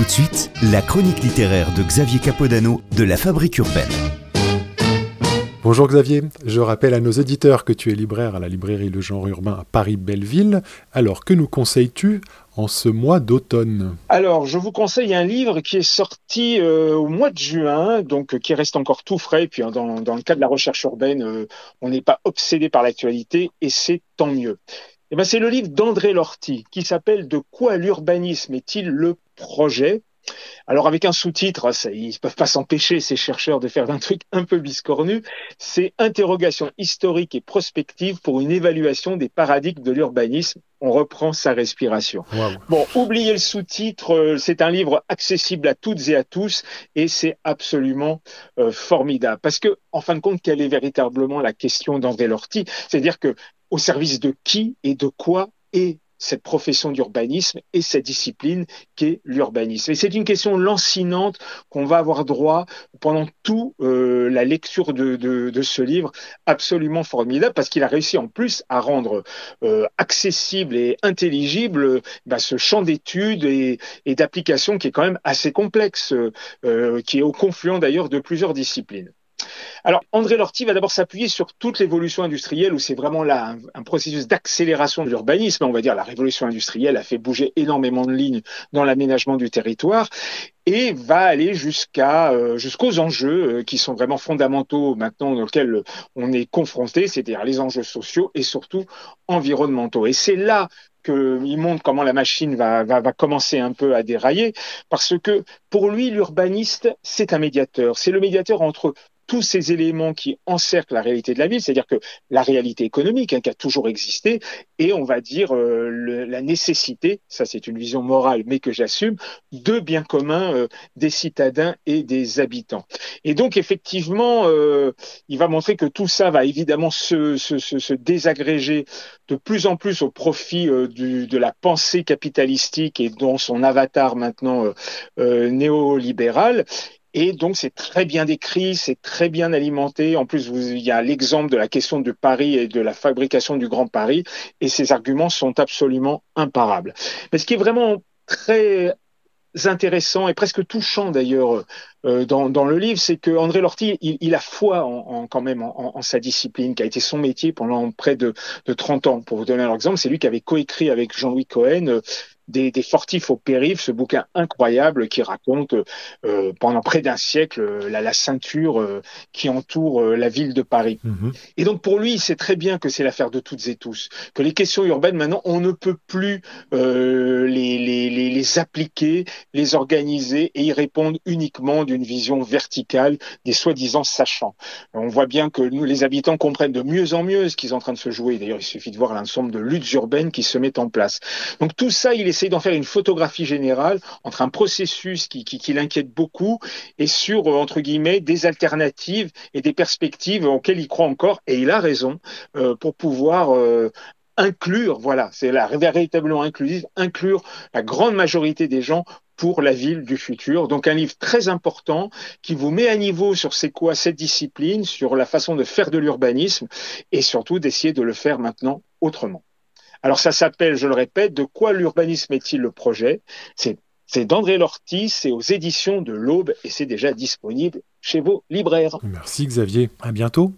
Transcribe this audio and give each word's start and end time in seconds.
tout 0.00 0.06
de 0.06 0.10
suite, 0.12 0.50
la 0.62 0.80
chronique 0.80 1.22
littéraire 1.22 1.74
de 1.74 1.82
Xavier 1.82 2.20
Capodano 2.20 2.80
de 2.96 3.04
la 3.04 3.18
Fabrique 3.18 3.58
urbaine. 3.58 3.90
Bonjour 5.62 5.88
Xavier, 5.88 6.22
je 6.46 6.60
rappelle 6.60 6.94
à 6.94 7.00
nos 7.00 7.10
éditeurs 7.10 7.66
que 7.66 7.74
tu 7.74 7.92
es 7.92 7.94
libraire 7.94 8.34
à 8.34 8.38
la 8.38 8.48
librairie 8.48 8.88
Le 8.88 9.02
Genre 9.02 9.28
Urbain 9.28 9.58
à 9.60 9.64
Paris-Belleville. 9.70 10.62
Alors 10.94 11.22
que 11.22 11.34
nous 11.34 11.48
conseilles-tu 11.48 12.22
en 12.56 12.66
ce 12.66 12.88
mois 12.88 13.20
d'automne? 13.20 13.94
Alors, 14.08 14.46
je 14.46 14.56
vous 14.56 14.72
conseille 14.72 15.12
un 15.12 15.24
livre 15.24 15.60
qui 15.60 15.76
est 15.76 15.82
sorti 15.82 16.58
euh, 16.60 16.94
au 16.94 17.08
mois 17.08 17.28
de 17.28 17.36
juin, 17.36 18.00
donc 18.00 18.38
qui 18.38 18.54
reste 18.54 18.76
encore 18.76 19.04
tout 19.04 19.18
frais. 19.18 19.48
Puis 19.48 19.62
hein, 19.62 19.70
dans, 19.70 20.00
dans 20.00 20.16
le 20.16 20.22
cas 20.22 20.34
de 20.34 20.40
la 20.40 20.48
recherche 20.48 20.82
urbaine, 20.84 21.22
euh, 21.22 21.46
on 21.82 21.90
n'est 21.90 22.00
pas 22.00 22.20
obsédé 22.24 22.70
par 22.70 22.82
l'actualité 22.82 23.50
et 23.60 23.68
c'est 23.68 24.00
tant 24.16 24.28
mieux. 24.28 24.56
Eh 25.12 25.16
ben, 25.16 25.24
c'est 25.24 25.40
le 25.40 25.48
livre 25.48 25.68
d'André 25.68 26.12
Lorty 26.12 26.64
qui 26.70 26.82
s'appelle 26.82 27.26
De 27.26 27.42
quoi 27.50 27.76
l'urbanisme 27.76 28.54
est-il 28.54 28.86
le 28.86 29.16
projet 29.40 30.02
alors 30.66 30.86
avec 30.86 31.04
un 31.04 31.12
sous-titre, 31.12 31.70
ils 31.92 32.08
ne 32.08 32.18
peuvent 32.18 32.36
pas 32.36 32.46
s'empêcher, 32.46 33.00
ces 33.00 33.16
chercheurs, 33.16 33.60
de 33.60 33.68
faire 33.68 33.90
un 33.90 33.98
truc 33.98 34.22
un 34.32 34.44
peu 34.44 34.58
biscornu, 34.58 35.22
c'est 35.58 35.92
Interrogation 35.98 36.70
historique 36.78 37.34
et 37.34 37.40
prospective 37.40 38.20
pour 38.20 38.40
une 38.40 38.50
évaluation 38.50 39.16
des 39.16 39.28
paradigmes 39.28 39.82
de 39.82 39.90
l'urbanisme. 39.90 40.60
On 40.80 40.92
reprend 40.92 41.32
sa 41.32 41.52
respiration. 41.52 42.24
Bon, 42.68 42.86
oubliez 42.94 43.32
le 43.32 43.38
sous-titre, 43.38 44.14
euh, 44.14 44.38
c'est 44.38 44.62
un 44.62 44.70
livre 44.70 45.04
accessible 45.08 45.68
à 45.68 45.74
toutes 45.74 46.08
et 46.08 46.16
à 46.16 46.24
tous 46.24 46.62
et 46.94 47.06
c'est 47.06 47.36
absolument 47.44 48.22
euh, 48.58 48.72
formidable. 48.72 49.40
Parce 49.42 49.58
que, 49.58 49.76
en 49.92 50.00
fin 50.00 50.14
de 50.14 50.20
compte, 50.20 50.40
quelle 50.40 50.62
est 50.62 50.68
véritablement 50.68 51.40
la 51.40 51.52
question 51.52 51.98
d'André 51.98 52.28
Lorty 52.28 52.64
C'est-à-dire 52.88 53.18
que 53.18 53.34
au 53.70 53.78
service 53.78 54.20
de 54.20 54.34
qui 54.42 54.76
et 54.82 54.94
de 54.94 55.08
quoi 55.08 55.48
est 55.72 55.98
cette 56.20 56.42
profession 56.42 56.92
d'urbanisme 56.92 57.58
et 57.72 57.82
cette 57.82 58.04
discipline 58.04 58.66
qu'est 58.94 59.20
l'urbanisme. 59.24 59.90
Et 59.90 59.94
c'est 59.96 60.14
une 60.14 60.24
question 60.24 60.56
lancinante 60.56 61.38
qu'on 61.68 61.86
va 61.86 61.98
avoir 61.98 62.24
droit 62.24 62.66
pendant 63.00 63.26
toute 63.42 63.74
euh, 63.80 64.28
la 64.30 64.44
lecture 64.44 64.92
de, 64.92 65.16
de, 65.16 65.50
de, 65.50 65.62
ce 65.62 65.82
livre, 65.82 66.12
absolument 66.46 67.02
formidable, 67.02 67.54
parce 67.54 67.68
qu'il 67.68 67.82
a 67.82 67.88
réussi 67.88 68.18
en 68.18 68.28
plus 68.28 68.62
à 68.68 68.80
rendre 68.80 69.24
euh, 69.64 69.86
accessible 69.98 70.76
et 70.76 70.96
intelligible 71.02 72.02
bah, 72.26 72.38
ce 72.38 72.56
champ 72.56 72.82
d'études 72.82 73.44
et, 73.44 73.78
et 74.04 74.14
d'application 74.14 74.78
qui 74.78 74.88
est 74.88 74.92
quand 74.92 75.02
même 75.02 75.18
assez 75.24 75.52
complexe, 75.52 76.12
euh, 76.64 77.00
qui 77.02 77.18
est 77.18 77.22
au 77.22 77.32
confluent 77.32 77.80
d'ailleurs 77.80 78.10
de 78.10 78.20
plusieurs 78.20 78.52
disciplines. 78.52 79.12
Alors, 79.84 80.02
André 80.12 80.36
Lorty 80.36 80.64
va 80.64 80.74
d'abord 80.74 80.92
s'appuyer 80.92 81.28
sur 81.28 81.54
toute 81.54 81.78
l'évolution 81.78 82.22
industrielle, 82.22 82.72
où 82.74 82.78
c'est 82.78 82.94
vraiment 82.94 83.24
là 83.24 83.56
un, 83.74 83.82
processus 83.82 84.26
d'accélération 84.26 85.04
de 85.04 85.08
l'urbanisme. 85.08 85.64
On 85.64 85.72
va 85.72 85.80
dire 85.80 85.94
la 85.94 86.02
révolution 86.02 86.46
industrielle 86.46 86.96
a 86.96 87.02
fait 87.02 87.18
bouger 87.18 87.52
énormément 87.56 88.04
de 88.04 88.12
lignes 88.12 88.42
dans 88.72 88.84
l'aménagement 88.84 89.36
du 89.36 89.50
territoire 89.50 90.08
et 90.66 90.92
va 90.92 91.20
aller 91.20 91.54
jusqu'à 91.54 92.32
euh, 92.32 92.58
jusqu'aux 92.58 92.98
enjeux 92.98 93.58
euh, 93.58 93.62
qui 93.62 93.78
sont 93.78 93.94
vraiment 93.94 94.18
fondamentaux 94.18 94.94
maintenant 94.94 95.34
dans 95.34 95.42
lesquels 95.42 95.82
on 96.16 96.32
est 96.32 96.46
confronté, 96.46 97.08
c'est-à-dire 97.08 97.44
les 97.44 97.60
enjeux 97.60 97.82
sociaux 97.82 98.30
et 98.34 98.42
surtout 98.42 98.84
environnementaux. 99.26 100.06
Et 100.06 100.12
c'est 100.12 100.36
là 100.36 100.68
qu'il 101.02 101.56
montre 101.56 101.82
comment 101.82 102.02
la 102.02 102.12
machine 102.12 102.56
va, 102.56 102.84
va, 102.84 103.00
va, 103.00 103.12
commencer 103.12 103.58
un 103.58 103.72
peu 103.72 103.94
à 103.94 104.02
dérailler, 104.02 104.52
parce 104.88 105.14
que 105.18 105.44
pour 105.70 105.90
lui, 105.90 106.10
l'urbaniste, 106.10 106.90
c'est 107.02 107.32
un 107.32 107.38
médiateur. 107.38 107.96
C'est 107.96 108.10
le 108.10 108.20
médiateur 108.20 108.60
entre 108.62 108.94
tous 109.30 109.42
ces 109.42 109.70
éléments 109.70 110.12
qui 110.12 110.40
encerclent 110.44 110.94
la 110.94 111.02
réalité 111.02 111.34
de 111.34 111.38
la 111.38 111.46
ville, 111.46 111.62
c'est-à-dire 111.62 111.86
que 111.86 112.00
la 112.30 112.42
réalité 112.42 112.82
économique 112.82 113.32
hein, 113.32 113.40
qui 113.40 113.48
a 113.48 113.54
toujours 113.54 113.88
existé, 113.88 114.40
et 114.80 114.92
on 114.92 115.04
va 115.04 115.20
dire 115.20 115.54
euh, 115.54 115.88
le, 115.88 116.24
la 116.24 116.42
nécessité, 116.42 117.20
ça 117.28 117.44
c'est 117.44 117.68
une 117.68 117.78
vision 117.78 118.02
morale 118.02 118.42
mais 118.44 118.58
que 118.58 118.72
j'assume, 118.72 119.14
de 119.52 119.78
biens 119.78 120.02
communs 120.02 120.52
euh, 120.52 120.66
des 120.96 121.10
citadins 121.10 121.76
et 121.86 122.02
des 122.02 122.40
habitants. 122.40 122.86
Et 123.22 123.34
donc 123.34 123.56
effectivement, 123.56 124.48
euh, 124.48 124.90
il 125.28 125.38
va 125.38 125.46
montrer 125.46 125.76
que 125.76 125.86
tout 125.86 126.08
ça 126.08 126.32
va 126.32 126.44
évidemment 126.44 126.90
se, 126.90 127.36
se, 127.36 127.58
se, 127.58 127.78
se 127.78 127.94
désagréger 127.94 128.84
de 129.28 129.36
plus 129.36 129.66
en 129.66 129.76
plus 129.76 130.02
au 130.02 130.10
profit 130.10 130.68
euh, 130.68 130.88
du, 130.88 131.28
de 131.28 131.38
la 131.38 131.54
pensée 131.60 132.02
capitalistique 132.02 132.98
et 132.98 133.10
dont 133.10 133.38
son 133.38 133.62
avatar 133.62 134.16
maintenant 134.16 134.64
néolibéral. 135.16 136.64
Et 137.14 137.32
donc, 137.32 137.56
c'est 137.56 137.74
très 137.74 138.04
bien 138.04 138.24
décrit, 138.24 138.76
c'est 138.76 139.00
très 139.00 139.28
bien 139.28 139.52
alimenté. 139.52 140.16
En 140.16 140.26
plus, 140.26 140.48
vous, 140.48 140.68
il 140.68 140.78
y 140.78 140.90
a 140.90 141.02
l'exemple 141.02 141.50
de 141.50 141.56
la 141.56 141.68
question 141.68 142.00
de 142.00 142.12
Paris 142.12 142.56
et 142.56 142.68
de 142.68 142.80
la 142.80 142.94
fabrication 142.94 143.56
du 143.56 143.68
Grand 143.68 143.88
Paris. 143.88 144.24
Et 144.60 144.68
ces 144.68 144.92
arguments 144.92 145.28
sont 145.28 145.58
absolument 145.58 146.22
imparables. 146.36 146.94
Mais 147.32 147.38
ce 147.38 147.46
qui 147.46 147.54
est 147.54 147.58
vraiment 147.58 148.02
très 148.26 148.94
intéressant 149.64 150.28
et 150.28 150.34
presque 150.34 150.64
touchant 150.66 151.10
d'ailleurs 151.10 151.64
euh, 152.04 152.24
dans, 152.24 152.48
dans, 152.48 152.64
le 152.64 152.78
livre, 152.78 153.00
c'est 153.00 153.16
que 153.16 153.36
André 153.36 153.60
Lorty, 153.60 153.98
il, 154.00 154.16
il 154.20 154.34
a 154.34 154.40
foi 154.40 154.84
en, 154.84 154.98
en 154.98 155.26
quand 155.26 155.40
même 155.40 155.62
en, 155.62 155.96
en, 155.96 156.02
sa 156.02 156.20
discipline, 156.20 156.74
qui 156.74 156.82
a 156.82 156.86
été 156.86 157.00
son 157.00 157.18
métier 157.18 157.52
pendant 157.52 157.90
près 157.90 158.16
de, 158.16 158.32
de 158.66 158.72
30 158.72 159.06
ans. 159.08 159.20
Pour 159.20 159.38
vous 159.38 159.44
donner 159.44 159.64
un 159.64 159.74
exemple, 159.74 159.98
c'est 159.98 160.08
lui 160.08 160.18
qui 160.18 160.26
avait 160.26 160.40
coécrit 160.40 160.90
avec 160.90 161.16
Jean-Louis 161.16 161.46
Cohen 161.46 161.86
euh, 161.88 162.00
des, 162.50 162.70
des, 162.70 162.82
fortifs 162.82 163.30
au 163.30 163.36
périph, 163.36 163.80
ce 163.80 163.92
bouquin 163.92 164.24
incroyable 164.34 165.08
qui 165.08 165.22
raconte 165.22 165.74
euh, 166.24 166.52
pendant 166.58 166.80
près 166.80 167.00
d'un 167.00 167.16
siècle 167.16 167.60
euh, 167.60 167.88
la, 167.88 168.00
la, 168.00 168.12
ceinture 168.12 168.80
euh, 168.80 169.02
qui 169.32 169.48
entoure 169.48 170.02
euh, 170.02 170.16
la 170.16 170.28
ville 170.28 170.54
de 170.54 170.62
Paris. 170.62 170.98
Mmh. 171.04 171.30
Et 171.56 171.64
donc 171.64 171.82
pour 171.82 171.98
lui, 171.98 172.18
c'est 172.18 172.36
très 172.36 172.56
bien 172.56 172.78
que 172.78 172.88
c'est 172.88 173.04
l'affaire 173.04 173.30
de 173.30 173.40
toutes 173.40 173.66
et 173.68 173.76
tous, 173.76 174.08
que 174.34 174.42
les 174.42 174.52
questions 174.52 174.84
urbaines 174.84 175.16
maintenant, 175.16 175.40
on 175.44 175.60
ne 175.60 175.72
peut 175.72 175.96
plus 176.06 176.42
les, 176.72 177.48
les, 177.48 178.10
les, 178.10 178.30
les, 178.30 178.58
appliquer, 178.58 179.24
les 179.54 179.74
organiser 179.74 180.50
et 180.54 180.62
y 180.62 180.72
répondre 180.72 181.18
uniquement 181.26 181.84
d'une 181.84 182.02
vision 182.02 182.42
verticale 182.42 183.18
des 183.44 183.52
soi-disant 183.52 184.04
sachants. 184.04 184.54
On 184.92 185.08
voit 185.08 185.26
bien 185.26 185.50
que 185.50 185.62
nous, 185.62 185.84
les 185.84 186.04
habitants, 186.04 186.36
comprennent 186.36 186.72
de 186.72 186.82
mieux 186.82 187.14
en 187.14 187.22
mieux 187.22 187.48
ce 187.48 187.56
qui 187.56 187.68
est 187.68 187.72
en 187.72 187.78
train 187.78 187.92
de 187.92 187.98
se 187.98 188.10
jouer. 188.10 188.38
D'ailleurs, 188.38 188.58
il 188.60 188.64
suffit 188.64 188.90
de 188.90 188.98
voir 188.98 189.14
l'ensemble 189.14 189.50
de 189.50 189.58
luttes 189.58 189.92
urbaines 189.92 190.30
qui 190.30 190.42
se 190.42 190.58
mettent 190.58 190.78
en 190.78 190.88
place. 190.88 191.20
Donc 191.60 191.76
tout 191.76 191.90
ça, 191.90 192.14
il 192.14 192.26
est 192.26 192.32
d'en 192.48 192.60
faire 192.60 192.74
une 192.74 192.84
photographie 192.84 193.44
générale 193.44 194.00
entre 194.24 194.42
un 194.42 194.48
processus 194.48 195.28
qui 195.28 195.44
l'inquiète 195.72 196.12
beaucoup 196.12 196.58
et 196.98 197.06
sur, 197.06 197.46
euh, 197.46 197.56
entre 197.56 197.80
guillemets, 197.80 198.20
des 198.20 198.46
alternatives 198.46 199.30
et 199.54 199.62
des 199.62 199.72
perspectives 199.72 200.44
auxquelles 200.44 200.80
il 200.80 200.88
croit 200.88 201.06
encore, 201.06 201.40
et 201.46 201.58
il 201.58 201.70
a 201.70 201.80
raison, 201.80 202.18
euh, 202.56 202.74
pour 202.76 202.94
pouvoir 202.94 203.56
euh, 203.56 203.90
inclure, 204.36 204.98
voilà, 204.98 205.30
c'est 205.32 205.52
la 205.52 205.66
véritablement 205.66 206.42
inclusive, 206.42 206.86
inclure 206.96 207.42
la 207.74 207.82
grande 207.82 208.14
majorité 208.14 208.68
des 208.68 208.82
gens 208.82 209.04
pour 209.36 209.62
la 209.62 209.72
ville 209.72 210.02
du 210.02 210.16
futur. 210.16 210.68
Donc 210.68 210.86
un 210.86 210.94
livre 210.94 211.14
très 211.18 211.48
important 211.48 212.10
qui 212.42 212.54
vous 212.54 212.70
met 212.70 212.88
à 212.88 212.96
niveau 212.96 213.34
sur 213.34 213.54
c'est 213.54 213.70
quoi 213.70 213.94
cette 213.94 214.16
discipline, 214.16 214.84
sur 214.84 215.16
la 215.16 215.26
façon 215.26 215.56
de 215.56 215.64
faire 215.64 215.90
de 215.90 215.98
l'urbanisme 215.98 216.68
et 217.12 217.22
surtout 217.22 217.58
d'essayer 217.58 217.92
de 217.92 218.02
le 218.02 218.12
faire 218.12 218.38
maintenant 218.38 218.82
autrement. 219.00 219.42
Alors 220.02 220.18
ça 220.18 220.32
s'appelle, 220.32 220.76
je 220.76 220.86
le 220.86 220.94
répète, 220.94 221.34
De 221.34 221.44
quoi 221.44 221.72
l'urbanisme 221.72 222.32
est-il 222.32 222.60
le 222.60 222.70
projet? 222.70 223.20
C'est 223.56 224.24
d'André 224.24 224.58
Lorty, 224.58 225.08
c'est 225.08 225.30
aux 225.30 225.40
éditions 225.40 226.02
de 226.02 226.12
l'Aube 226.12 226.52
et 226.64 226.70
c'est 226.70 226.86
déjà 226.86 227.12
disponible 227.12 227.80
chez 228.00 228.20
vos 228.20 228.42
libraires. 228.50 228.96
Merci 229.04 229.46
Xavier, 229.46 229.88
à 230.00 230.10
bientôt. 230.10 230.52